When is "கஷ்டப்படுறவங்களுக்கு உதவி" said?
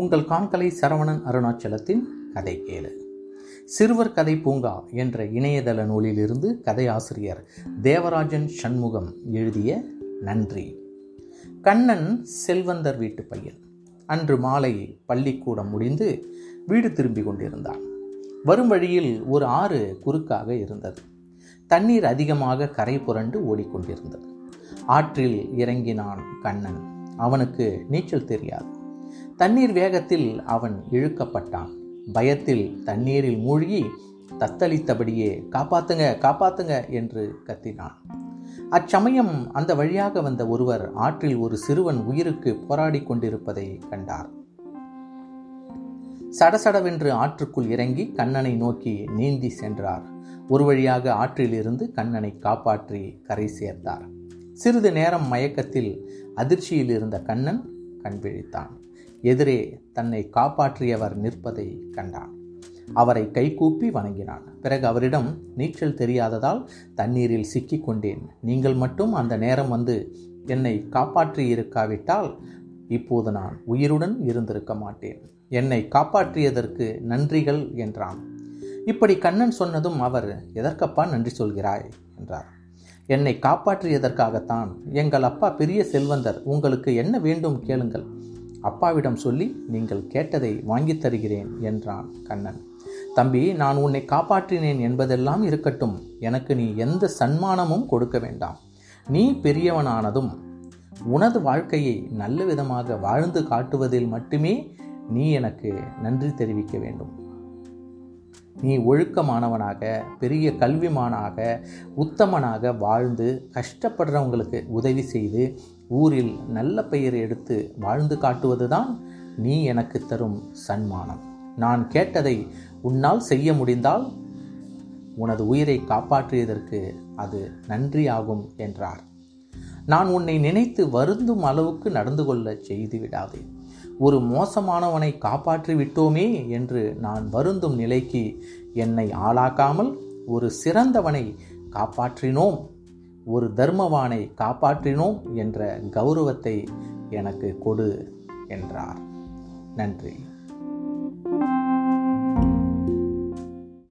113.54-115.02